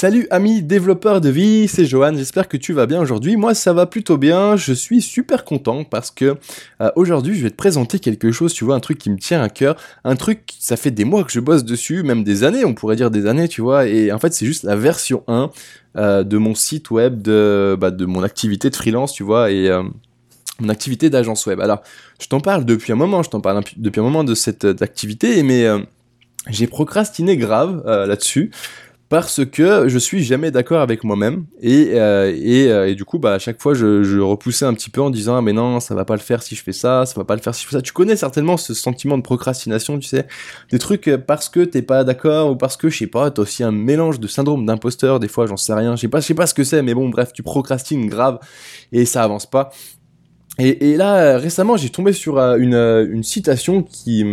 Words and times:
Salut 0.00 0.28
amis 0.30 0.62
développeurs 0.62 1.20
de 1.20 1.28
vie, 1.28 1.66
c'est 1.66 1.84
Johan, 1.84 2.14
j'espère 2.14 2.46
que 2.46 2.56
tu 2.56 2.72
vas 2.72 2.86
bien 2.86 3.00
aujourd'hui. 3.00 3.36
Moi 3.36 3.52
ça 3.52 3.72
va 3.72 3.84
plutôt 3.84 4.16
bien, 4.16 4.54
je 4.54 4.72
suis 4.72 5.02
super 5.02 5.44
content 5.44 5.82
parce 5.82 6.12
que 6.12 6.36
euh, 6.80 6.90
aujourd'hui 6.94 7.36
je 7.36 7.42
vais 7.42 7.50
te 7.50 7.56
présenter 7.56 7.98
quelque 7.98 8.30
chose, 8.30 8.52
tu 8.52 8.64
vois, 8.64 8.76
un 8.76 8.78
truc 8.78 8.98
qui 8.98 9.10
me 9.10 9.18
tient 9.18 9.42
à 9.42 9.48
cœur, 9.48 9.74
un 10.04 10.14
truc, 10.14 10.54
ça 10.60 10.76
fait 10.76 10.92
des 10.92 11.04
mois 11.04 11.24
que 11.24 11.32
je 11.32 11.40
bosse 11.40 11.64
dessus, 11.64 12.04
même 12.04 12.22
des 12.22 12.44
années, 12.44 12.64
on 12.64 12.74
pourrait 12.74 12.94
dire 12.94 13.10
des 13.10 13.26
années, 13.26 13.48
tu 13.48 13.60
vois, 13.60 13.88
et 13.88 14.12
en 14.12 14.20
fait 14.20 14.32
c'est 14.32 14.46
juste 14.46 14.62
la 14.62 14.76
version 14.76 15.24
1 15.26 15.50
euh, 15.96 16.22
de 16.22 16.38
mon 16.38 16.54
site 16.54 16.92
web, 16.92 17.20
de, 17.20 17.76
bah, 17.76 17.90
de 17.90 18.06
mon 18.06 18.22
activité 18.22 18.70
de 18.70 18.76
freelance, 18.76 19.12
tu 19.12 19.24
vois, 19.24 19.50
et... 19.50 19.68
Euh, 19.68 19.82
mon 20.60 20.70
activité 20.70 21.08
d'agence 21.08 21.46
web. 21.46 21.60
Alors, 21.60 21.82
je 22.20 22.26
t'en 22.26 22.40
parle 22.40 22.64
depuis 22.64 22.90
un 22.90 22.96
moment, 22.96 23.22
je 23.22 23.30
t'en 23.30 23.40
parle 23.40 23.62
depuis 23.76 24.00
un 24.00 24.02
moment 24.02 24.24
de 24.24 24.34
cette 24.34 24.64
activité, 24.82 25.44
mais 25.44 25.68
j'ai 26.48 26.66
procrastiné 26.66 27.36
grave 27.36 27.80
là-dessus 27.86 28.50
parce 29.08 29.44
que 29.46 29.88
je 29.88 29.98
suis 29.98 30.22
jamais 30.22 30.50
d'accord 30.50 30.80
avec 30.80 31.02
moi-même. 31.02 31.46
Et, 31.62 31.92
euh, 31.94 32.32
et, 32.36 32.70
euh, 32.70 32.88
et, 32.88 32.94
du 32.94 33.04
coup 33.04 33.18
bah 33.18 33.34
à 33.34 33.38
chaque 33.38 33.60
fois 33.60 33.72
je, 33.72 34.02
je, 34.02 34.18
repoussais 34.18 34.66
un 34.66 34.74
petit 34.74 34.90
peu 34.90 35.00
en 35.00 35.10
disant 35.10 35.36
ah, 35.36 35.42
mais 35.42 35.54
non 35.54 35.80
ça 35.80 35.94
va 35.94 36.04
pas 36.04 36.14
le 36.14 36.20
faire 36.20 36.42
si 36.42 36.54
je 36.54 36.62
fais 36.62 36.72
ça 36.72 37.06
ça 37.06 37.14
va 37.16 37.24
pas 37.24 37.34
le 37.34 37.40
faire 37.40 37.54
si 37.54 37.62
je 37.62 37.68
fais 37.68 37.76
ça. 37.76 37.82
Tu 37.82 37.92
connais 37.92 38.16
certainement 38.16 38.56
ce 38.56 38.74
sentiment 38.74 39.16
de 39.16 39.22
procrastination 39.22 39.98
tu 39.98 40.08
sais. 40.08 40.26
Des 40.70 40.78
trucs 40.78 41.08
euh, 41.08 41.18
parce 41.18 41.48
que 41.48 41.60
t'es 41.60 41.82
pas 41.82 42.04
d'accord 42.04 42.50
ou 42.50 42.56
parce 42.56 42.76
que 42.76 42.90
je 42.90 42.98
sais 42.98 43.06
pas 43.06 43.30
t'as 43.30 43.42
aussi 43.42 43.62
un 43.64 43.72
mélange 43.72 44.20
de 44.20 44.26
syndrome 44.26 44.66
d'imposteur 44.66 45.20
des 45.20 45.28
fois 45.28 45.46
j'en 45.46 45.56
sais 45.56 45.74
rien. 45.74 45.96
Je 45.96 46.02
sais 46.02 46.08
pas 46.08 46.20
je 46.20 46.32
pas 46.34 46.46
ce 46.46 46.54
que 46.54 46.64
c'est 46.64 46.82
mais 46.82 46.94
bon 46.94 47.08
bref 47.08 47.32
tu 47.32 47.42
procrastines 47.42 48.08
grave 48.08 48.38
et 48.92 49.06
ça 49.06 49.24
avance 49.24 49.46
pas 49.46 49.70
et, 50.60 50.96
là, 50.96 51.38
récemment, 51.38 51.76
j'ai 51.76 51.88
tombé 51.88 52.12
sur 52.12 52.36
euh, 52.36 52.56
une, 52.56 52.74
euh, 52.74 53.06
une, 53.08 53.22
citation 53.22 53.84
qui, 53.84 54.24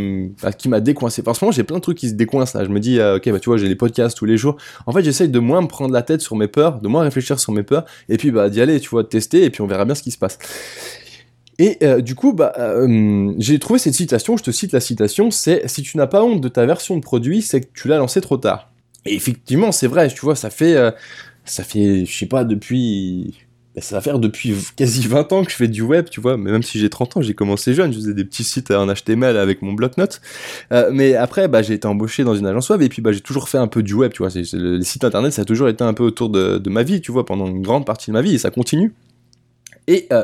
bah, 0.41 0.51
qui 0.51 0.69
m'a 0.69 0.79
décoincé. 0.79 1.21
Parce 1.21 1.37
que 1.37 1.51
j'ai 1.51 1.63
plein 1.63 1.77
de 1.77 1.81
trucs 1.81 1.99
qui 1.99 2.09
se 2.09 2.15
décoincent 2.15 2.57
là. 2.57 2.65
Je 2.65 2.69
me 2.69 2.79
dis, 2.79 2.99
euh, 2.99 3.17
ok, 3.17 3.29
bah 3.29 3.39
tu 3.39 3.49
vois, 3.49 3.57
j'ai 3.57 3.67
les 3.67 3.75
podcasts 3.75 4.17
tous 4.17 4.25
les 4.25 4.35
jours. 4.35 4.57
En 4.87 4.91
fait, 4.91 5.03
j'essaye 5.03 5.29
de 5.29 5.37
moins 5.37 5.61
me 5.61 5.67
prendre 5.67 5.93
la 5.93 6.01
tête 6.01 6.21
sur 6.21 6.35
mes 6.35 6.47
peurs, 6.47 6.81
de 6.81 6.87
moins 6.87 7.03
réfléchir 7.03 7.39
sur 7.39 7.53
mes 7.53 7.61
peurs, 7.61 7.85
et 8.09 8.17
puis 8.17 8.31
bah 8.31 8.49
d'y 8.49 8.59
aller, 8.59 8.79
tu 8.79 8.89
vois, 8.89 9.03
de 9.03 9.07
tester, 9.07 9.43
et 9.43 9.51
puis 9.51 9.61
on 9.61 9.67
verra 9.67 9.85
bien 9.85 9.93
ce 9.93 10.01
qui 10.01 10.09
se 10.09 10.17
passe. 10.17 10.39
Et 11.59 11.77
du 12.01 12.15
coup, 12.15 12.33
bah, 12.33 12.53
j'ai 13.37 13.59
trouvé 13.59 13.79
cette 13.79 13.93
citation. 13.93 14.35
Je 14.35 14.43
te 14.43 14.51
cite 14.51 14.73
la 14.73 14.81
citation. 14.81 15.31
C'est 15.31 15.65
si 15.69 15.83
tu 15.83 15.95
n'as 15.95 16.07
pas 16.07 16.21
honte 16.21 16.41
de 16.41 16.49
ta 16.49 16.65
version 16.65 16.97
de 16.97 17.01
produit, 17.01 17.41
c'est 17.41 17.61
que 17.61 17.67
tu 17.73 17.87
l'as 17.87 17.97
lancé 17.97 18.19
trop 18.19 18.35
tard. 18.35 18.71
Et 19.05 19.13
effectivement, 19.15 19.71
c'est 19.71 19.87
vrai. 19.87 20.09
Tu 20.09 20.19
vois, 20.19 20.35
ça 20.35 20.49
fait, 20.49 20.75
ça 21.45 21.63
fait, 21.63 22.05
je 22.05 22.17
sais 22.17 22.25
pas, 22.25 22.43
depuis 22.43 23.44
bah, 23.75 23.81
ça 23.81 23.95
va 23.95 24.01
faire 24.01 24.19
depuis 24.19 24.55
quasi 24.77 25.05
20 25.05 25.33
ans 25.33 25.43
que 25.43 25.51
je 25.51 25.57
fais 25.57 25.67
du 25.67 25.81
web, 25.81 26.07
tu 26.09 26.21
vois. 26.21 26.37
Mais 26.37 26.49
même 26.49 26.63
si 26.63 26.79
j'ai 26.79 26.89
30 26.89 27.17
ans, 27.17 27.21
j'ai 27.21 27.33
commencé 27.33 27.73
jeune, 27.73 27.91
je 27.91 27.97
faisais 27.97 28.13
des 28.13 28.23
petits 28.23 28.45
sites 28.45 28.71
en 28.71 28.87
HTML 28.87 29.35
avec 29.35 29.61
mon 29.61 29.73
bloc-notes. 29.73 30.21
Euh, 30.71 30.89
mais 30.93 31.15
après, 31.15 31.49
bah, 31.49 31.61
j'ai 31.61 31.73
été 31.73 31.85
embauché 31.85 32.23
dans 32.23 32.35
une 32.35 32.47
agence 32.47 32.69
web 32.69 32.81
et 32.81 32.87
puis 32.87 33.01
bah, 33.01 33.11
j'ai 33.11 33.19
toujours 33.19 33.49
fait 33.49 33.57
un 33.57 33.67
peu 33.67 33.83
du 33.83 33.93
web, 33.93 34.13
tu 34.13 34.23
vois. 34.23 34.29
Les 34.33 34.83
sites 34.83 35.03
internet, 35.03 35.33
ça 35.33 35.41
a 35.41 35.45
toujours 35.45 35.67
été 35.67 35.83
un 35.83 35.93
peu 35.93 36.03
autour 36.03 36.29
de, 36.29 36.69
ma 36.69 36.83
vie, 36.83 37.01
tu 37.01 37.11
vois, 37.11 37.25
pendant 37.25 37.47
une 37.47 37.61
grande 37.61 37.85
partie 37.85 38.11
de 38.11 38.13
ma 38.13 38.21
vie 38.21 38.35
et 38.35 38.37
ça 38.37 38.49
continue. 38.49 38.93
Et 39.87 40.07
euh, 40.13 40.23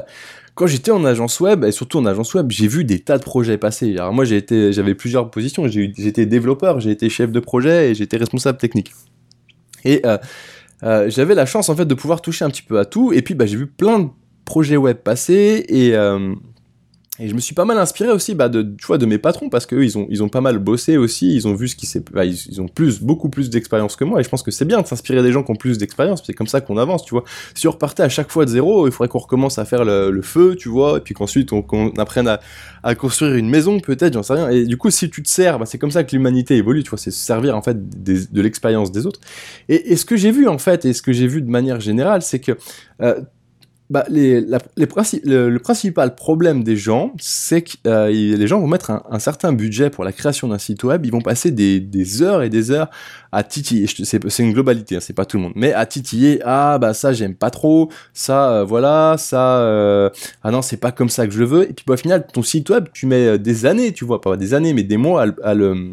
quand 0.56 0.68
j'étais 0.68 0.92
en 0.92 1.04
agence 1.04 1.42
web, 1.42 1.66
et 1.66 1.72
surtout 1.74 1.98
en 1.98 2.06
agence 2.06 2.34
web, 2.34 2.50
j'ai 2.52 2.68
vu 2.68 2.86
des 2.86 3.00
tas 3.00 3.18
de 3.18 3.24
projets 3.24 3.58
passer. 3.58 3.96
Alors 3.98 4.14
moi, 4.14 4.24
j'avais 4.24 4.96
plusieurs 4.96 5.30
positions. 5.30 5.68
J'étais 5.68 6.26
développeur, 6.26 6.80
j'ai 6.80 6.92
été 6.92 7.10
chef 7.10 7.32
de 7.32 7.40
projet 7.42 7.92
et 7.92 7.96
j'étais 7.96 8.16
responsable 8.16 8.58
technique. 8.58 8.94
Et 9.84 10.02
euh, 10.06 10.18
euh, 10.84 11.10
j'avais 11.10 11.36
la 11.36 11.46
chance 11.46 11.70
en 11.70 11.76
fait 11.76 11.86
de 11.86 11.94
pouvoir 11.94 12.22
toucher 12.22 12.46
un 12.46 12.50
petit 12.50 12.62
peu 12.62 12.80
à 12.80 12.86
tout. 12.86 13.14
Et 13.14 13.22
puis 13.22 13.34
bah, 13.34 13.46
j'ai 13.46 13.58
vu 13.58 13.68
plein 13.68 14.00
de 14.00 14.10
projets 14.46 14.78
web 14.78 14.98
passer 14.98 15.66
et 15.68 15.96
euh, 15.96 16.34
et 17.22 17.30
je 17.30 17.36
me 17.36 17.40
suis 17.40 17.54
pas 17.54 17.66
mal 17.66 17.78
inspiré 17.78 18.12
aussi 18.12 18.34
bah, 18.34 18.50
de, 18.50 18.64
tu 18.64 18.98
de 18.98 19.06
mes 19.06 19.20
patrons 19.20 19.50
parce 19.50 19.68
qu'eux, 19.68 19.84
ils 19.84 19.96
ont, 19.98 20.08
ils 20.10 20.24
ont 20.24 20.30
pas 20.30 20.42
mal 20.42 20.58
bossé 20.58 20.98
aussi, 20.98 21.36
ils 21.36 21.48
ont 21.48 21.54
vu 21.54 21.68
ce 21.68 21.76
qui 21.76 21.86
s'est. 21.86 22.04
Bah, 22.12 22.26
ils, 22.26 22.60
ont 22.60 22.68
plus, 22.68 23.00
beaucoup 23.00 23.30
plus 23.30 23.52
d'expérience 23.52 23.96
que 23.96 24.04
moi 24.04 24.20
et 24.20 24.24
je 24.24 24.30
pense 24.30 24.42
que 24.42 24.50
c'est 24.50 24.66
bien 24.66 24.82
de 24.82 24.88
s'inspirer 24.88 25.22
des 25.22 25.32
gens 25.32 25.44
qui 25.44 25.52
ont 25.52 25.56
plus 25.56 25.78
d'expérience, 25.78 26.24
c'est 26.26 26.34
comme 26.34 26.48
ça 26.48 26.62
qu'on 26.62 26.78
avance, 26.78 27.06
tu 27.06 27.14
vois. 27.14 27.24
Si 27.54 27.68
on 27.68 27.72
repartait 27.72 28.02
à 28.02 28.10
chaque 28.10 28.32
fois 28.32 28.46
de 28.46 28.50
zéro, 28.50 28.88
il 28.88 28.92
faudrait 28.92 29.08
qu'on 29.08 29.20
recommence 29.20 29.60
à 29.60 29.66
faire 29.66 29.86
le, 29.86 30.22
feu, 30.24 30.56
tu 30.58 30.70
vois, 30.70 30.98
et 30.98 31.02
puis 31.02 31.14
qu'ensuite 31.14 31.54
on, 31.54 31.64
apprenne 31.98 32.28
à, 32.84 32.96
construire 32.96 33.36
une 33.36 33.50
maison, 33.50 33.80
peut-être, 33.80 34.14
j'en 34.14 34.24
sais 34.24 34.34
rien. 34.34 34.50
Et 34.50 34.66
du 34.66 34.78
coup, 34.78 34.90
si 34.90 35.10
tu 35.10 35.22
te 35.22 35.30
sers, 35.30 35.60
bah, 35.60 35.66
c'est 35.68 35.78
comme 35.78 35.92
ça 35.92 36.04
que 36.04 36.16
l'humanité 36.16 36.56
évolue, 36.56 36.84
tu 36.84 36.90
vois, 36.90 37.00
c'est 37.00 37.12
se 37.12 37.24
servir 37.24 37.56
en 37.56 37.62
fait 37.62 37.78
de 38.04 38.42
l'expérience 38.42 38.92
des 38.92 39.06
autres. 39.06 39.20
Et, 39.70 39.92
et, 39.92 39.96
ce 39.96 40.06
que 40.06 40.16
j'ai 40.16 40.32
vu 40.32 40.48
en 40.48 40.58
fait, 40.58 40.86
et 40.86 40.94
ce 40.94 41.02
que 41.02 41.14
j'ai 41.14 41.28
vu 41.28 41.42
de 41.42 41.50
manière 41.50 41.80
générale, 41.80 42.24
c'est 42.24 42.40
que. 42.40 42.58
Euh, 43.02 43.22
bah, 43.92 44.06
le, 44.10 45.58
principal 45.58 46.16
problème 46.16 46.64
des 46.64 46.78
gens, 46.78 47.12
c'est 47.20 47.62
que 47.62 47.72
euh, 47.86 48.08
les 48.10 48.48
gens 48.48 48.62
vont 48.62 48.68
mettre 48.68 48.90
un, 48.90 49.20
certain 49.20 49.52
budget 49.52 49.90
pour 49.90 50.06
la 50.06 50.14
création 50.14 50.48
d'un 50.48 50.60
site 50.60 50.86
web, 50.86 51.06
ils 51.06 51.12
vont 51.12 51.20
passer 51.20 51.52
des, 51.52 52.22
heures 52.22 52.42
et 52.42 52.50
des 52.50 52.72
heures 52.72 52.90
à 53.34 53.44
titiller, 53.44 53.88
c'est 54.06 54.44
une 54.44 54.54
globalité, 54.54 54.96
hein, 54.96 55.00
c'est 55.02 55.12
pas 55.12 55.26
tout 55.26 55.36
le 55.36 55.44
monde, 55.44 55.52
mais 55.58 55.74
à 55.74 55.86
titiller, 55.86 56.40
ah 56.46 56.78
bah 56.80 56.94
ça 56.94 57.12
j'aime 57.12 57.36
pas 57.36 57.50
trop, 57.50 57.90
ça 58.14 58.54
euh, 58.54 58.64
voilà, 58.64 59.16
ça, 59.18 59.60
euh, 59.60 60.10
ah 60.42 60.52
non 60.52 60.62
c'est 60.62 60.78
pas 60.78 60.94
comme 60.94 61.10
ça 61.10 61.28
que 61.28 61.34
je 61.34 61.40
le 61.40 61.46
veux, 61.46 61.70
et 61.70 61.74
puis 61.74 61.84
bah, 61.86 61.96
au 61.96 61.98
final 61.98 62.26
ton 62.32 62.44
site 62.44 62.70
web, 62.70 62.86
tu 62.94 63.08
mets 63.08 63.38
des 63.40 63.66
années, 63.66 63.92
tu 63.92 64.06
vois, 64.06 64.22
pas 64.22 64.38
des 64.38 64.54
années, 64.54 64.74
mais 64.74 64.84
des 64.84 64.98
mois 64.98 65.24
à, 65.24 65.50
à 65.50 65.54
le 65.54 65.92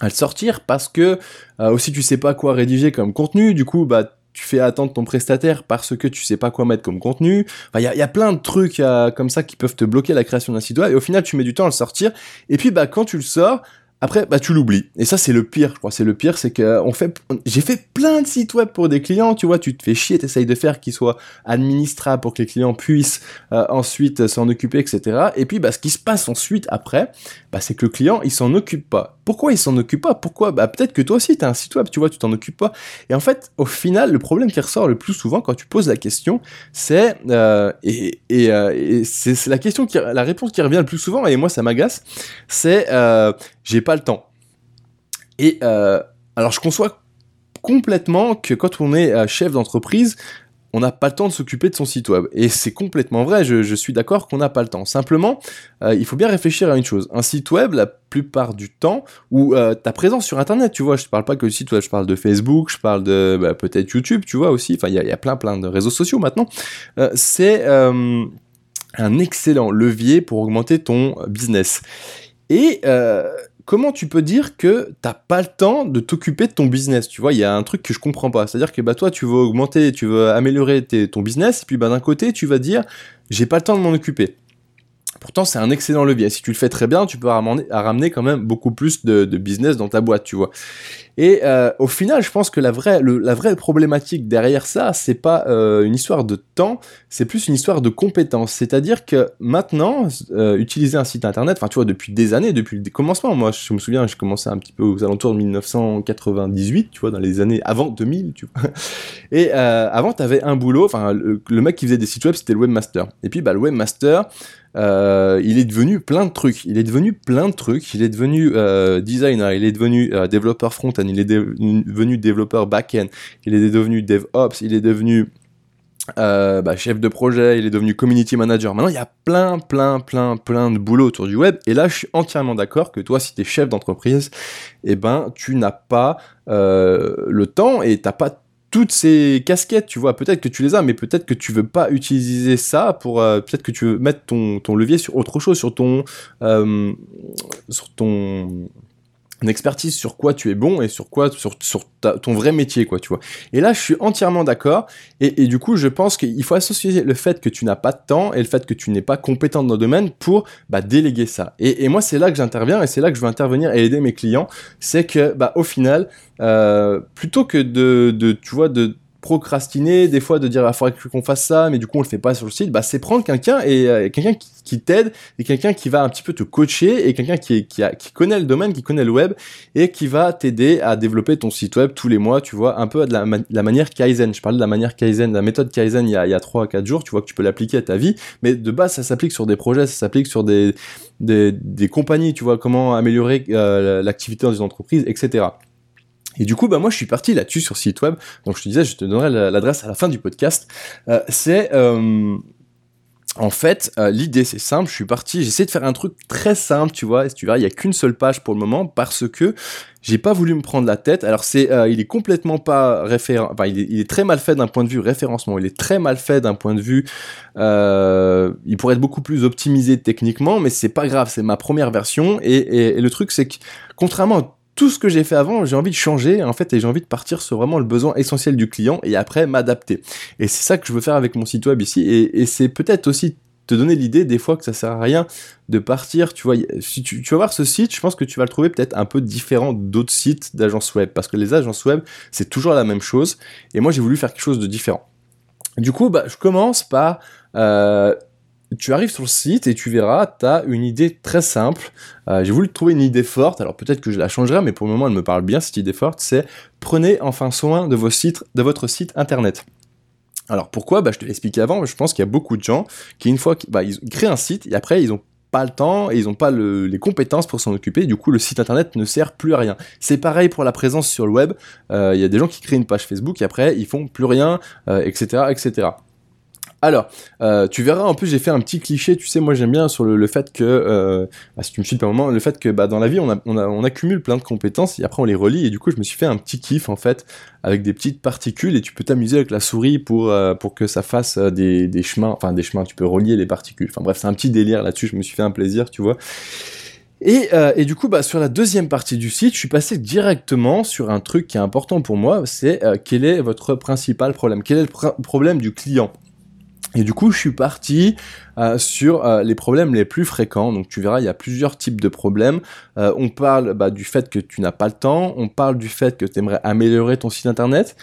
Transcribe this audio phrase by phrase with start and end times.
[0.00, 1.18] à le sortir parce que
[1.58, 5.04] aussi tu sais pas quoi rédiger comme contenu, du coup bah tu fais attendre ton
[5.04, 7.46] prestataire parce que tu sais pas quoi mettre comme contenu.
[7.74, 10.52] il y, a, plein de trucs euh, comme ça qui peuvent te bloquer la création
[10.52, 10.92] d'un site web.
[10.92, 12.12] Et au final, tu mets du temps à le sortir.
[12.50, 13.62] Et puis, bah, quand tu le sors,
[14.02, 14.90] après, bah, tu l'oublies.
[14.96, 15.90] Et ça, c'est le pire, je crois.
[15.90, 19.34] C'est le pire, c'est que fait, j'ai fait plein de sites web pour des clients,
[19.34, 22.46] tu vois, tu te fais chier, t'essayes de faire qu'ils soient administrables pour que les
[22.46, 25.28] clients puissent euh, ensuite s'en occuper, etc.
[25.36, 27.10] Et puis, bah, ce qui se passe ensuite après,
[27.52, 29.18] bah, c'est que le client, il s'en occupe pas.
[29.24, 30.14] Pourquoi il s'en occupe pas?
[30.14, 30.52] Pourquoi?
[30.52, 32.72] Bah, peut-être que toi aussi, t'as un site web, tu vois, tu t'en occupes pas.
[33.08, 35.88] Et en fait, au final, le problème qui ressort le plus souvent quand tu poses
[35.88, 36.40] la question,
[36.72, 40.98] c'est, euh, et, et, euh, c'est la question qui, la réponse qui revient le plus
[40.98, 42.04] souvent, et moi, ça m'agace,
[42.46, 43.32] c'est, euh,
[43.64, 44.26] j'ai pas le temps.
[45.38, 46.02] Et euh,
[46.34, 47.02] alors je conçois
[47.62, 50.16] complètement que quand on est euh, chef d'entreprise,
[50.72, 52.24] on n'a pas le temps de s'occuper de son site web.
[52.32, 54.84] Et c'est complètement vrai, je, suis d'accord qu'on n'a pas le temps.
[54.84, 55.40] Simplement,
[55.82, 57.08] euh, il faut bien réfléchir à une chose.
[57.12, 61.04] Un site web, la plupart du temps, ou ta présence sur Internet, tu vois, je
[61.04, 63.54] ne parle pas que du site web, je parle de Facebook, je parle de bah,
[63.54, 66.46] peut-être YouTube, tu vois aussi, enfin il y, a plein plein de réseaux sociaux maintenant,
[67.14, 71.80] c'est un excellent levier pour augmenter ton business.
[72.50, 72.82] Et
[73.66, 77.20] comment tu peux dire que t'as pas le temps de t'occuper de ton business Tu
[77.20, 78.46] vois, il y a un truc que je comprends pas.
[78.46, 81.90] C'est-à-dire que bah toi, tu veux augmenter, tu veux améliorer ton business, et puis bah
[81.90, 82.84] d'un côté, tu vas dire,
[83.28, 84.36] j'ai pas le temps de m'en occuper.
[85.20, 86.30] Pourtant, c'est un excellent levier.
[86.30, 89.24] Si tu le fais très bien, tu peux ramener, ramener quand même beaucoup plus de,
[89.36, 90.50] business dans ta boîte, tu vois.
[91.18, 95.14] Et euh, au final, je pense que la vraie, la vraie problématique derrière ça, c'est
[95.14, 98.52] pas euh, une histoire de temps, c'est plus une histoire de compétence.
[98.52, 102.78] C'est-à-dire que maintenant, euh, utiliser un site internet, enfin, tu vois, depuis des années, depuis
[102.78, 106.90] le commencement, moi, je me souviens, je commençais un petit peu aux alentours de 1998,
[106.90, 108.70] tu vois, dans les années avant 2000, tu vois.
[109.32, 112.52] Et avant, t'avais un boulot, enfin, le, le, mec qui faisait des sites web, c'était
[112.52, 113.08] le webmaster.
[113.22, 114.28] Et puis, bah, le webmaster,
[114.76, 116.64] euh, il est devenu plein de trucs.
[116.64, 117.94] Il est devenu plein de trucs.
[117.94, 122.66] Il est devenu euh, designer, il est devenu euh, développeur front-end, il est devenu développeur
[122.66, 123.06] back-end,
[123.46, 125.28] il est devenu DevOps, il est devenu
[126.16, 128.74] bah, chef de projet, il est devenu community manager.
[128.74, 131.56] Maintenant, il y a plein, plein, plein, plein de boulot autour du web.
[131.66, 134.30] Et là, je suis entièrement d'accord que toi, si tu es chef d'entreprise,
[134.84, 140.16] eh ben, tu n'as pas le temps et t'as pas toutes ces casquettes, tu vois,
[140.16, 143.40] peut-être que tu les as, mais peut-être que tu veux pas utiliser ça pour, euh,
[143.40, 146.04] peut-être que tu veux mettre ton, levier sur autre chose, sur ton,
[146.42, 146.92] euh,
[147.68, 148.68] sur ton
[149.46, 151.56] expertise sur quoi tu es bon et sur quoi sur,
[152.22, 153.20] ton vrai métier quoi tu vois.
[153.52, 154.86] Et là je suis entièrement d'accord.
[155.20, 158.00] Et, du coup je pense qu'il faut associer le fait que tu n'as pas de
[158.06, 161.26] temps et le fait que tu n'es pas compétent dans le domaine pour bah, déléguer
[161.26, 161.54] ça.
[161.58, 164.00] Et, moi c'est là que j'interviens et c'est là que je veux intervenir et aider
[164.00, 164.48] mes clients.
[164.80, 166.08] C'est que bah au final
[166.40, 171.20] euh, plutôt que de tu vois de procrastiner, des fois de dire il faudrait qu'on
[171.20, 173.24] fasse ça, mais du coup on le fait pas sur le site, bah c'est prendre
[173.24, 177.08] quelqu'un et euh, quelqu'un qui, t'aide et quelqu'un qui va un petit peu te coacher
[177.08, 177.82] et quelqu'un qui, qui,
[178.14, 179.32] connaît le domaine, qui connaît le web
[179.74, 182.86] et qui va t'aider à développer ton site web tous les mois, tu vois, un
[182.86, 184.32] peu de la, manière Kaizen.
[184.32, 186.40] Je parlais de la manière Kaizen, la méthode Kaizen il y a, il y a
[186.40, 188.70] 3 à 4 jours, tu vois que tu peux l'appliquer à ta vie, mais de
[188.70, 190.72] base ça s'applique sur des projets, ça s'applique sur des,
[191.18, 195.46] des, des, compagnies, tu vois, comment améliorer euh, l'activité dans une entreprise, etc.
[196.38, 198.16] Et du coup, bah moi, je suis parti là-dessus sur site web.
[198.44, 200.68] Donc, je te disais, je te donnerai l'adresse à la fin du podcast.
[201.08, 202.36] Euh, c'est euh,
[203.38, 206.54] en fait, euh, l'idée c'est simple, je suis parti, j'essaie de faire un truc très
[206.54, 208.86] simple, tu vois, et tu vois, il y a qu'une seule page pour le moment
[208.86, 209.54] parce que
[210.00, 211.22] j'ai pas voulu me prendre la tête.
[211.24, 214.68] Alors c'est, euh, il est complètement pas référent, enfin il est, très mal fait d'un
[214.68, 217.04] point de vue référencement, il est très mal fait d'un point de vue,
[217.58, 221.90] euh, il pourrait être beaucoup plus optimisé techniquement, mais c'est pas grave, c'est ma première
[221.90, 223.56] version et, et, et le truc c'est que
[223.96, 226.80] contrairement à tout ce que j'ai fait avant, j'ai envie de changer en fait et
[226.80, 230.02] j'ai envie de partir sur vraiment le besoin essentiel du client et après m'adapter.
[230.38, 233.06] Et c'est ça que je veux faire avec mon site web ici et, c'est peut-être
[233.08, 233.36] aussi
[233.66, 235.26] te donner l'idée des fois que ça sert à rien
[235.68, 238.38] de partir, tu vois, si tu, tu, vas voir ce site, je pense que tu
[238.38, 241.84] vas le trouver peut-être un peu différent d'autres sites d'agences web parce que les agences
[241.84, 243.38] web, c'est toujours la même chose
[243.74, 245.08] et moi j'ai voulu faire quelque chose de différent.
[245.78, 247.20] Du coup, bah, je commence par
[247.54, 248.14] euh,
[248.78, 251.92] tu arrives sur le site et tu verras, tu as une idée très simple.
[252.28, 254.86] Euh, j'ai voulu trouver une idée forte, alors peut-être que je la changerai, mais pour
[254.86, 256.46] le moment elle me parle bien cette idée forte, c'est
[256.80, 259.64] prenez enfin soin de, vos sites, de votre site internet.
[260.48, 261.02] Alors pourquoi?
[261.02, 262.86] Bah, Je te l'ai expliqué avant, je pense qu'il y a beaucoup de gens
[263.18, 265.20] qui une fois qu'ils bah, créent un site et après ils ont
[265.52, 268.32] pas le temps et ils n'ont pas le, les compétences pour s'en occuper, du coup
[268.32, 269.76] le site internet ne sert plus à rien.
[270.00, 271.52] C'est pareil pour la présence sur le web,
[271.92, 274.08] euh, il y a des gens qui créent une page Facebook et après ils font
[274.08, 275.28] plus rien, etc.
[275.34, 275.88] Euh, etc.
[276.86, 277.08] Alors,
[277.40, 279.88] euh, tu verras, en plus, j'ai fait un petit cliché, tu sais, moi j'aime bien
[279.88, 281.28] sur le, fait que,
[281.60, 283.82] si tu me suis depuis un moment, le fait que bah, dans la vie, on,
[283.82, 286.16] accumule plein de compétences et après on les relie, et du coup, je me suis
[286.16, 287.26] fait un petit kiff, en fait,
[287.64, 290.86] avec des petites particules, et tu peux t'amuser avec la souris pour, euh, pour que
[290.86, 293.88] ça fasse euh, des, chemins, enfin des chemins, tu peux relier les particules.
[293.90, 296.16] Enfin bref, c'est un petit délire là-dessus, je me suis fait un plaisir, tu vois.
[297.20, 300.84] Et, et, du coup, bah, sur la deuxième partie du site, je suis passé directement
[300.84, 304.62] sur un truc qui est important pour moi, c'est quel est votre principal problème?
[304.62, 306.12] Quel est le problème du client?
[306.96, 308.16] Et du coup, je suis parti
[308.58, 310.72] euh, sur euh, les problèmes les plus fréquents.
[310.72, 312.60] Donc tu verras, il y a plusieurs types de problèmes.
[312.96, 315.90] Euh, on parle bah, du fait que tu n'as pas le temps, on parle du
[315.90, 317.96] fait que tu aimerais améliorer ton site internet,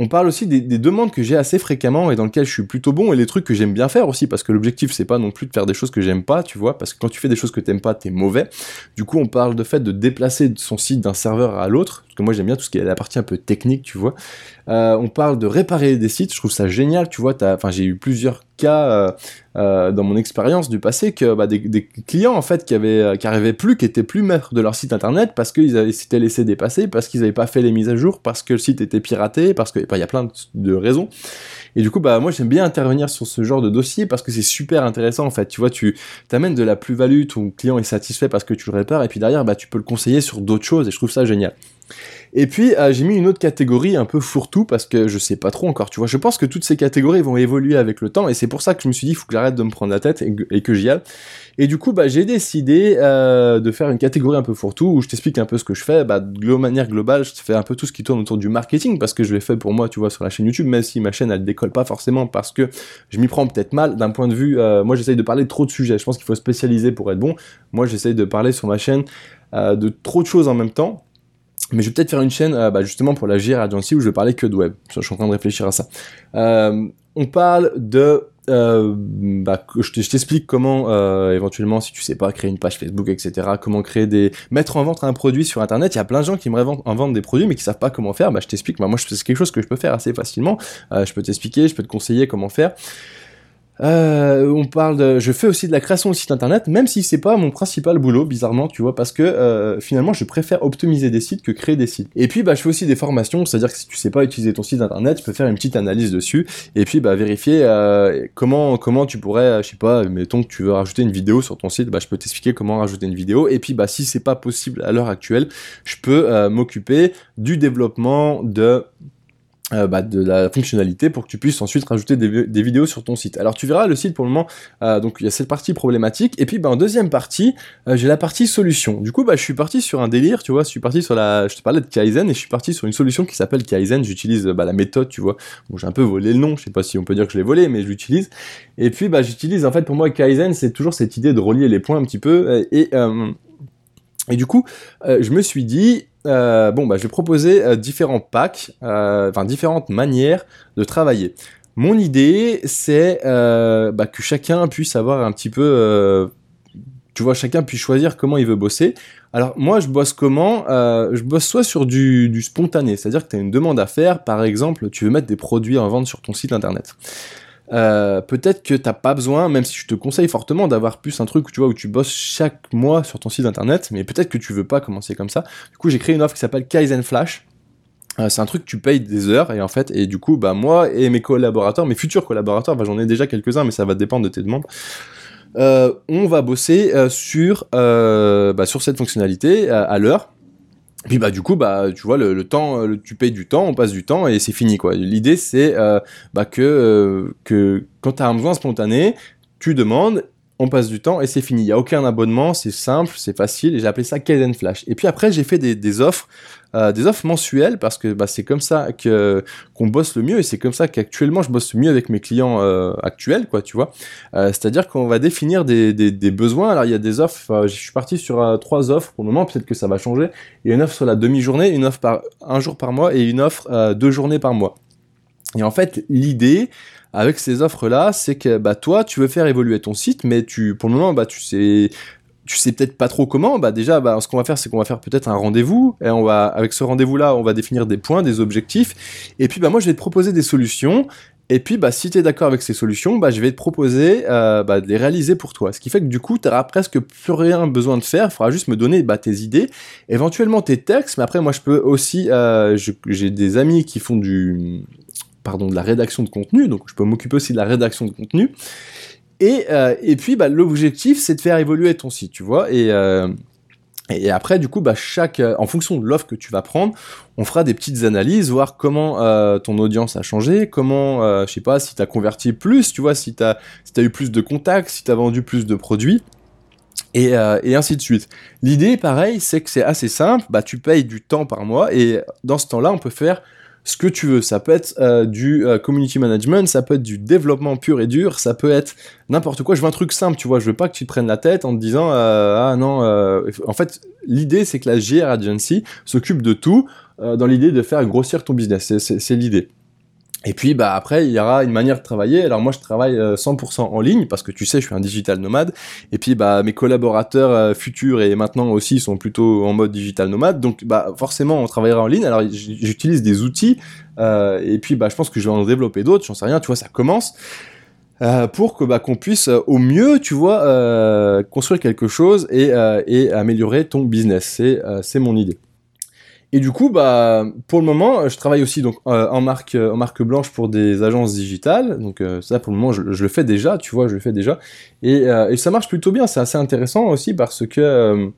[0.00, 2.94] on parle aussi des, demandes que j'ai assez fréquemment et dans lesquelles je suis plutôt
[2.94, 5.30] bon et les trucs que j'aime bien faire aussi parce que l'objectif c'est pas non
[5.30, 7.28] plus de faire des choses que j'aime pas, tu vois, parce que quand tu fais
[7.28, 8.48] des choses que t'aimes pas, t'es mauvais.
[8.96, 12.14] Du coup, on parle de fait de déplacer son site d'un serveur à l'autre, parce
[12.14, 14.14] que moi j'aime bien tout ce qui est la partie un peu technique, tu vois.
[14.68, 17.34] Euh, on parle de réparer des sites, je trouve ça génial, tu vois.
[17.42, 19.10] Enfin, j'ai eu plusieurs euh,
[19.56, 23.26] euh, dans mon expérience du passé que bah, des, clients en fait qui avaient qui
[23.26, 26.88] arrivaient plus, qui étaient plus maîtres de leur site internet parce qu'ils s'étaient laissés dépasser,
[26.88, 29.54] parce qu'ils n'avaient pas fait les mises à jour, parce que le site était piraté,
[29.54, 31.08] parce que il y a plein de, raisons.
[31.76, 34.32] Et du coup, bah moi j'aime bien intervenir sur ce genre de dossier parce que
[34.32, 35.46] c'est super intéressant en fait.
[35.46, 35.96] Tu vois, tu
[36.28, 39.20] t'amènes de la plus-value, ton client est satisfait parce que tu le répares, et puis
[39.20, 41.54] derrière, bah tu peux le conseiller sur d'autres choses, et je trouve ça génial.
[42.32, 45.36] Et puis euh, j'ai mis une autre catégorie un peu fourre-tout parce que je sais
[45.36, 46.06] pas trop encore, tu vois.
[46.06, 48.74] Je pense que toutes ces catégories vont évoluer avec le temps et c'est pour ça
[48.74, 50.74] que je me suis dit faut que j'arrête de me prendre la tête et, que
[50.74, 51.00] j'y aille.
[51.58, 55.02] Et du coup, bah, j'ai décidé euh, de faire une catégorie un peu fourre-tout où
[55.02, 56.04] je t'explique un peu ce que je fais.
[56.04, 58.98] Bah, de manière globale, je fais un peu tout ce qui tourne autour du marketing
[58.98, 61.00] parce que je l'ai fait pour moi, tu vois, sur la chaîne YouTube, même si
[61.00, 62.70] ma chaîne elle décolle pas forcément parce que
[63.08, 64.60] je m'y prends peut-être mal d'un point de vue.
[64.60, 65.98] Euh, moi, j'essaye de parler de trop de sujets.
[65.98, 67.34] Je pense qu'il faut spécialiser pour être bon.
[67.72, 69.02] Moi, j'essaye de parler sur ma chaîne
[69.52, 71.04] de trop de choses en même temps
[71.72, 74.00] mais je vais peut-être faire une chaîne euh, bah, justement pour la JR Agency où
[74.00, 74.74] je vais parler que de web.
[74.92, 75.88] Je suis en train de réfléchir à ça.
[76.34, 78.26] Euh, on parle de...
[78.48, 83.08] Euh, bah, je t'explique comment euh, éventuellement si tu sais pas créer une page Facebook
[83.08, 86.20] etc comment créer des mettre en vente un produit sur internet il y a plein
[86.20, 88.40] de gens qui aimeraient en vendre des produits mais qui savent pas comment faire bah
[88.40, 90.58] je t'explique bah, moi c'est quelque chose que je peux faire assez facilement
[90.90, 92.72] euh, je peux t'expliquer je peux te conseiller comment faire
[93.82, 97.02] euh, on parle de, je fais aussi de la création de site internet, même si
[97.02, 101.10] c'est pas mon principal boulot, bizarrement, tu vois, parce que euh, finalement, je préfère optimiser
[101.10, 102.08] des sites que créer des sites.
[102.14, 104.52] Et puis, bah, je fais aussi des formations, c'est-à-dire que si tu sais pas utiliser
[104.52, 108.26] ton site internet, tu peux faire une petite analyse dessus, et puis, bah, vérifier euh,
[108.34, 111.56] comment comment tu pourrais, je sais pas, mettons que tu veux rajouter une vidéo sur
[111.56, 114.20] ton site, bah, je peux t'expliquer comment rajouter une vidéo, et puis, bah, si c'est
[114.20, 115.48] pas possible à l'heure actuelle,
[115.84, 118.84] je peux m'occuper du développement de
[119.72, 123.14] euh, bah, de la fonctionnalité pour que tu puisses ensuite rajouter des, vidéos sur ton
[123.14, 123.38] site.
[123.38, 124.48] Alors tu verras le site pour le moment,
[124.82, 127.54] euh, donc il y a cette partie problématique, et puis bah, en deuxième partie,
[127.86, 129.00] euh, j'ai la partie solution.
[129.00, 131.14] Du coup, bah, je suis parti sur un délire, tu vois, je suis parti sur
[131.14, 133.62] la, je te parlais de Kaizen, et je suis parti sur une solution qui s'appelle
[133.62, 135.36] Kaizen, j'utilise bah, la méthode, tu vois,
[135.68, 137.32] bon, j'ai un peu volé le nom, je sais pas si on peut dire que
[137.32, 138.28] je l'ai volé, mais je l'utilise,
[138.76, 141.68] et puis bah, j'utilise, en fait, pour moi, Kaizen, c'est toujours cette idée de relier
[141.68, 142.90] les points un petit peu, et...
[144.28, 144.64] Et du coup,
[145.04, 149.44] je me suis dit, euh, bon, bah, je vais proposer euh, différents packs, euh, enfin
[149.44, 150.44] différentes manières
[150.76, 151.34] de travailler.
[151.76, 156.30] Mon idée, c'est bah, que chacun puisse avoir un petit peu,
[157.14, 158.94] tu vois, chacun puisse choisir comment il veut bosser.
[159.32, 163.36] Alors moi, je bosse comment Je bosse soit sur du, du spontané, c'est-à-dire que tu
[163.36, 166.20] as une demande à faire, par exemple, tu veux mettre des produits en vente sur
[166.20, 166.96] ton site internet.
[167.72, 171.26] Euh, peut-être que t'as pas besoin, même si je te conseille fortement d'avoir plus un
[171.26, 174.28] truc où tu vois où tu bosses chaque mois sur ton site internet, mais peut-être
[174.28, 175.44] que tu veux pas commencer comme ça.
[175.70, 177.46] Du coup, j'ai créé une offre qui s'appelle Kaizen Flash.
[178.18, 180.36] Euh, c'est un truc que tu payes des heures et en fait et du coup
[180.36, 183.84] bah moi et mes collaborateurs, mes futurs collaborateurs, bah, j'en ai déjà quelques-uns mais ça
[183.84, 184.64] va dépendre de tes demandes.
[185.56, 190.32] Euh, on va bosser sur bah, sur cette fonctionnalité à l'heure
[191.08, 193.92] puis bah du coup bah tu vois le, temps tu payes du temps on passe
[193.92, 194.94] du temps et c'est fini quoi.
[194.94, 196.00] L'idée c'est euh,
[196.34, 199.14] bah que euh, que quand tu un besoin spontané
[199.58, 200.24] tu demandes
[200.60, 201.62] on passe du temps et c'est fini.
[201.62, 204.84] Il n'y a aucun abonnement, c'est simple, c'est facile et j'ai appelé ça Kaizen Flash.
[204.88, 206.28] Et puis après j'ai fait des, offres,
[206.74, 210.38] euh, des offres mensuelles parce que bah, c'est comme ça que qu'on bosse le mieux
[210.38, 213.74] et c'est comme ça qu'actuellement je bosse mieux avec mes clients euh, actuels, quoi, tu
[213.74, 213.90] vois.
[214.34, 216.68] Euh, c'est-à-dire qu'on va définir des, des, besoins.
[216.68, 219.46] Alors il y a des offres, je suis parti sur trois offres pour le moment,
[219.46, 220.28] peut-être que ça va changer.
[220.66, 223.14] Il y a une offre sur la demi-journée, une offre par un jour par mois
[223.14, 224.74] et une offre deux journées par mois.
[225.56, 226.68] Et en fait l'idée
[227.12, 230.74] avec ces offres-là, c'est que bah, toi, tu veux faire évoluer ton site, mais tu,
[230.74, 231.90] pour le moment, bah, tu sais,
[232.46, 233.58] tu sais peut-être pas trop comment.
[233.58, 235.96] Bah, déjà, bah, ce qu'on va faire, c'est qu'on va faire peut-être un rendez-vous.
[236.04, 239.34] Et on va, avec ce rendez-vous-là, on va définir des points, des objectifs.
[239.38, 241.06] Et puis, bah, moi, je vais te proposer des solutions.
[241.52, 244.24] Et puis, bah, si tu es d'accord avec ces solutions, bah, je vais te proposer
[244.28, 245.72] euh, bah, de les réaliser pour toi.
[245.72, 248.26] Ce qui fait que du coup, tu n'auras presque plus rien besoin de faire.
[248.26, 249.68] Il faudra juste me donner bah, tes idées,
[250.08, 251.18] éventuellement tes textes.
[251.18, 252.30] Mais après, moi, je peux aussi...
[252.30, 252.76] Euh,
[253.06, 254.84] j'ai des amis qui font du
[255.42, 258.12] pardon, de la rédaction de contenu, donc je peux m'occuper aussi de la rédaction de
[258.12, 258.52] contenu.
[259.40, 262.70] Et, euh, et puis, bah, l'objectif, c'est de faire évoluer ton site, tu vois.
[262.70, 263.28] Et, euh,
[264.10, 266.94] et après, du coup, bah, chaque, en fonction de l'offre que tu vas prendre,
[267.38, 271.60] on fera des petites analyses, voir comment euh, ton audience a changé, comment, je sais
[271.62, 274.30] pas, si tu as converti plus, tu vois, si tu as, si as eu plus
[274.30, 276.22] de contacts, si tu as vendu plus de produits.
[277.14, 278.28] Et, et, ainsi de suite.
[278.62, 280.44] L'idée, pareil, c'est que c'est assez simple.
[280.50, 283.42] Bah, tu payes du temps par mois et dans ce temps-là, on peut faire
[283.84, 284.42] ce que tu veux.
[284.42, 288.06] Ça peut être euh, du euh, community management, ça peut être du développement pur et
[288.06, 288.94] dur, ça peut être
[289.28, 289.74] n'importe quoi.
[289.74, 290.60] Je veux un truc simple, tu vois.
[290.60, 293.00] Je veux pas que tu te prennes la tête en te disant euh, ah non.
[293.66, 298.04] en fait, l'idée c'est que la GR Agency s'occupe de tout dans l'idée de faire
[298.06, 298.96] grossir ton business.
[298.98, 299.68] C'est l'idée.
[300.46, 302.42] Et puis bah après il y aura une manière de travailler.
[302.42, 305.00] Alors moi je travaille 100% euh, en ligne parce que tu sais je suis un
[305.00, 305.74] digital nomade.
[306.12, 310.28] Et puis bah mes collaborateurs euh, futurs et maintenant aussi sont plutôt en mode digital
[310.28, 310.58] nomade.
[310.60, 312.24] Donc bah forcément on travaillera en ligne.
[312.24, 313.78] Alors j'utilise des outils
[314.18, 316.24] euh, et puis bah je pense que je vais en développer d'autres.
[316.24, 316.58] J'en sais rien.
[316.58, 317.34] Tu vois ça commence.
[318.54, 322.70] pour que bah, qu'on puisse au mieux, tu vois, construire quelque chose et,
[323.06, 324.44] et améliorer ton business.
[324.56, 325.58] C'est c'est mon idée.
[326.52, 329.96] Et du coup, bah, pour le moment, je travaille aussi donc euh, en marque en
[329.96, 331.98] marque blanche pour des agences digitales.
[331.98, 334.32] Donc euh, ça, pour le moment, je, le fais déjà, tu vois, je le fais
[334.32, 334.58] déjà,
[335.02, 336.26] et, euh, et ça marche plutôt bien.
[336.26, 338.32] C'est assez intéressant aussi parce que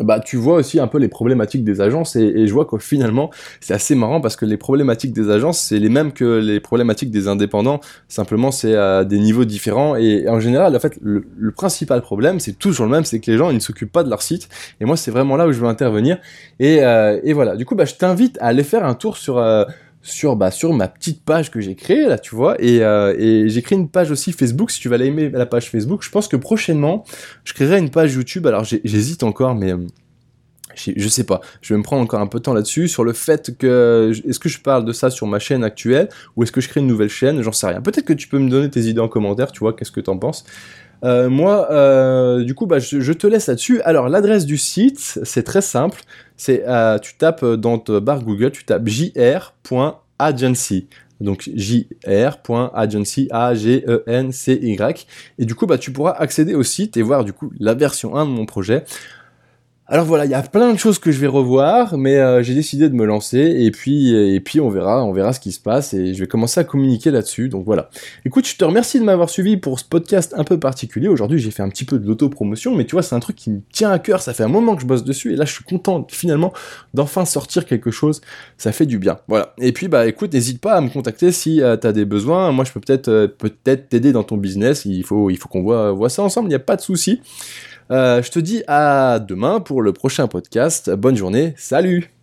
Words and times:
bah, 0.00 0.20
tu 0.20 0.36
vois 0.36 0.56
aussi 0.56 0.80
un 0.80 0.86
peu 0.86 0.98
les 0.98 1.08
problématiques 1.08 1.64
des 1.64 1.80
agences 1.80 2.16
et, 2.16 2.22
et 2.22 2.46
je 2.46 2.52
vois 2.52 2.64
que 2.64 2.78
finalement 2.78 3.30
c'est 3.60 3.74
assez 3.74 3.94
marrant 3.94 4.20
parce 4.20 4.36
que 4.36 4.46
les 4.46 4.56
problématiques 4.56 5.12
des 5.12 5.28
agences 5.30 5.60
c'est 5.60 5.78
les 5.78 5.88
mêmes 5.88 6.12
que 6.12 6.38
les 6.38 6.60
problématiques 6.60 7.10
des 7.10 7.28
indépendants. 7.28 7.80
Simplement 8.08 8.50
c'est 8.50 8.74
à 8.74 9.04
des 9.04 9.18
niveaux 9.18 9.44
différents 9.44 9.96
et, 9.96 10.28
en 10.28 10.40
général 10.40 10.74
en 10.74 10.80
fait 10.80 10.98
le, 11.02 11.24
principal 11.52 12.00
problème 12.00 12.40
c'est 12.40 12.58
toujours 12.58 12.86
le 12.86 12.92
même 12.92 13.04
c'est 13.04 13.20
que 13.20 13.30
les 13.30 13.36
gens 13.36 13.50
ils 13.50 13.56
ne 13.56 13.60
s'occupent 13.60 13.92
pas 13.92 14.04
de 14.04 14.10
leur 14.10 14.22
site 14.22 14.48
et 14.80 14.84
moi 14.84 14.96
c'est 14.96 15.10
vraiment 15.10 15.36
là 15.36 15.46
où 15.46 15.52
je 15.52 15.60
veux 15.60 15.68
intervenir 15.68 16.18
et, 16.58 16.82
euh, 16.82 17.20
et 17.22 17.32
voilà. 17.32 17.56
Du 17.56 17.66
coup 17.66 17.74
bah, 17.74 17.84
je 17.84 17.94
t'invite 17.94 18.38
à 18.40 18.46
aller 18.46 18.64
faire 18.64 18.84
un 18.84 18.94
tour 18.94 19.16
sur 19.18 19.38
euh, 19.38 19.64
sur 20.02 20.36
bah, 20.36 20.50
sur 20.50 20.72
ma 20.72 20.88
petite 20.88 21.24
page 21.24 21.50
que 21.50 21.60
j'ai 21.60 21.74
créée 21.74 22.06
là 22.06 22.18
tu 22.18 22.34
vois. 22.34 22.60
Et, 22.62 22.82
euh, 22.82 23.48
j'ai 23.48 23.62
créé 23.62 23.78
une 23.78 23.88
page 23.88 24.10
aussi 24.10 24.32
Facebook. 24.32 24.70
Si 24.70 24.80
tu 24.80 24.88
vas 24.88 24.98
l'aimer 24.98 25.30
la 25.30 25.46
page 25.46 25.70
Facebook 25.70 26.02
je 26.02 26.10
pense 26.10 26.28
que 26.28 26.36
prochainement 26.36 27.04
je 27.44 27.54
créerai 27.54 27.78
une 27.78 27.90
page 27.90 28.14
YouTube. 28.14 28.46
Alors 28.46 28.64
j'hésite 28.64 29.22
encore 29.22 29.54
mais 29.54 29.72
euh, 29.72 29.86
je 30.74 31.08
sais 31.08 31.24
pas, 31.24 31.40
je 31.60 31.74
vais 31.74 31.78
me 31.78 31.82
prendre 31.82 32.02
encore 32.02 32.20
un 32.20 32.26
peu 32.26 32.38
de 32.38 32.44
temps 32.44 32.54
là-dessus, 32.54 32.88
sur 32.88 33.04
le 33.04 33.12
fait 33.12 33.56
que, 33.58 34.12
est-ce 34.26 34.38
que 34.38 34.48
je 34.48 34.60
parle 34.60 34.84
de 34.84 34.92
ça 34.92 35.10
sur 35.10 35.26
ma 35.26 35.38
chaîne 35.38 35.64
actuelle, 35.64 36.08
ou 36.36 36.42
est-ce 36.42 36.52
que 36.52 36.60
je 36.60 36.68
crée 36.68 36.80
une 36.80 36.86
nouvelle 36.86 37.08
chaîne, 37.08 37.42
j'en 37.42 37.52
sais 37.52 37.66
rien. 37.66 37.80
Peut-être 37.80 38.04
que 38.04 38.12
tu 38.12 38.28
peux 38.28 38.38
me 38.38 38.48
donner 38.48 38.70
tes 38.70 38.80
idées 38.82 39.00
en 39.00 39.08
commentaire, 39.08 39.52
tu 39.52 39.60
vois, 39.60 39.74
qu'est-ce 39.74 39.92
que 39.92 40.00
t'en 40.00 40.16
penses? 40.16 40.44
Euh, 41.04 41.28
moi, 41.28 41.70
euh, 41.72 42.44
du 42.44 42.54
coup, 42.54 42.66
bah, 42.66 42.78
je, 42.78 43.12
te 43.12 43.26
laisse 43.26 43.48
là-dessus. 43.48 43.82
Alors, 43.82 44.08
l'adresse 44.08 44.46
du 44.46 44.56
site, 44.56 45.18
c'est 45.22 45.42
très 45.42 45.62
simple. 45.62 46.00
C'est, 46.36 46.62
euh, 46.66 46.98
tu 46.98 47.16
tapes 47.16 47.44
dans 47.44 47.78
ta 47.78 48.00
barre 48.00 48.22
Google, 48.22 48.52
tu 48.52 48.64
tapes 48.64 48.86
jr.agency 48.86 50.88
donc 51.20 51.50
jr.agency 51.54 53.28
a 53.30 53.54
g 53.54 53.84
e 53.86 54.02
et 55.38 55.44
du 55.44 55.54
coup 55.54 55.66
bah 55.66 55.78
tu 55.78 55.92
pourras 55.92 56.12
accéder 56.12 56.54
au 56.54 56.64
site 56.64 56.96
et 56.96 57.02
voir 57.02 57.24
du 57.24 57.32
coup 57.32 57.52
la 57.60 57.74
version 57.74 58.16
1 58.16 58.26
de 58.26 58.30
mon 58.30 58.44
projet 58.44 58.82
Alors 59.88 60.06
voilà, 60.06 60.24
il 60.26 60.30
y 60.30 60.34
a 60.34 60.42
plein 60.42 60.72
de 60.72 60.78
choses 60.78 61.00
que 61.00 61.10
je 61.10 61.18
vais 61.18 61.26
revoir, 61.26 61.98
mais 61.98 62.16
euh, 62.16 62.40
j'ai 62.42 62.54
décidé 62.54 62.88
de 62.88 62.94
me 62.94 63.04
lancer 63.04 63.38
et 63.40 63.72
puis 63.72 64.14
et 64.14 64.38
puis 64.38 64.60
on 64.60 64.68
verra, 64.70 65.04
on 65.04 65.12
verra 65.12 65.32
ce 65.32 65.40
qui 65.40 65.50
se 65.50 65.58
passe 65.58 65.92
et 65.92 66.14
je 66.14 66.20
vais 66.20 66.28
commencer 66.28 66.60
à 66.60 66.64
communiquer 66.64 67.10
là-dessus. 67.10 67.48
Donc 67.48 67.64
voilà. 67.64 67.90
Écoute, 68.24 68.46
je 68.46 68.56
te 68.56 68.64
remercie 68.64 69.00
de 69.00 69.04
m'avoir 69.04 69.28
suivi 69.28 69.56
pour 69.56 69.80
ce 69.80 69.84
podcast 69.84 70.34
un 70.36 70.44
peu 70.44 70.58
particulier. 70.58 71.08
Aujourd'hui, 71.08 71.40
j'ai 71.40 71.50
fait 71.50 71.64
un 71.64 71.68
petit 71.68 71.84
peu 71.84 71.98
de 71.98 72.06
l'autopromotion, 72.06 72.76
mais 72.76 72.84
tu 72.84 72.92
vois, 72.92 73.02
c'est 73.02 73.16
un 73.16 73.20
truc 73.20 73.34
qui 73.34 73.50
me 73.50 73.60
tient 73.72 73.90
à 73.90 73.98
cœur. 73.98 74.22
Ça 74.22 74.32
fait 74.32 74.44
un 74.44 74.48
moment 74.48 74.76
que 74.76 74.82
je 74.82 74.86
bosse 74.86 75.02
dessus 75.02 75.32
et 75.32 75.36
là, 75.36 75.44
je 75.44 75.52
suis 75.52 75.64
content 75.64 76.06
finalement 76.08 76.52
d'enfin 76.94 77.24
sortir 77.24 77.66
quelque 77.66 77.90
chose. 77.90 78.20
Ça 78.58 78.70
fait 78.70 78.86
du 78.86 78.98
bien. 78.98 79.18
Voilà. 79.26 79.52
Et 79.58 79.72
puis 79.72 79.88
bah 79.88 80.06
écoute, 80.06 80.32
n'hésite 80.32 80.60
pas 80.60 80.74
à 80.74 80.80
me 80.80 80.90
contacter 80.90 81.32
si 81.32 81.60
euh, 81.60 81.76
tu 81.76 81.88
as 81.88 81.92
des 81.92 82.04
besoins. 82.04 82.52
Moi, 82.52 82.64
je 82.64 82.70
peux 82.70 82.80
peut-être 82.80 83.08
euh, 83.08 83.26
peut-être 83.26 83.88
t'aider 83.88 84.12
dans 84.12 84.22
ton 84.22 84.36
business. 84.36 84.84
Il 84.84 85.02
faut 85.02 85.28
il 85.28 85.38
faut 85.38 85.48
qu'on 85.48 85.62
voit 85.62 85.90
voit 85.90 86.08
ça 86.08 86.22
ensemble. 86.22 86.46
Il 86.46 86.50
n'y 86.50 86.54
a 86.54 86.60
pas 86.60 86.76
de 86.76 86.82
souci. 86.82 87.20
Euh, 87.90 88.22
je 88.22 88.30
te 88.30 88.38
dis 88.38 88.62
à 88.66 89.18
demain 89.18 89.60
pour 89.60 89.82
le 89.82 89.92
prochain 89.92 90.28
podcast. 90.28 90.90
Bonne 90.90 91.16
journée, 91.16 91.54
salut 91.56 92.21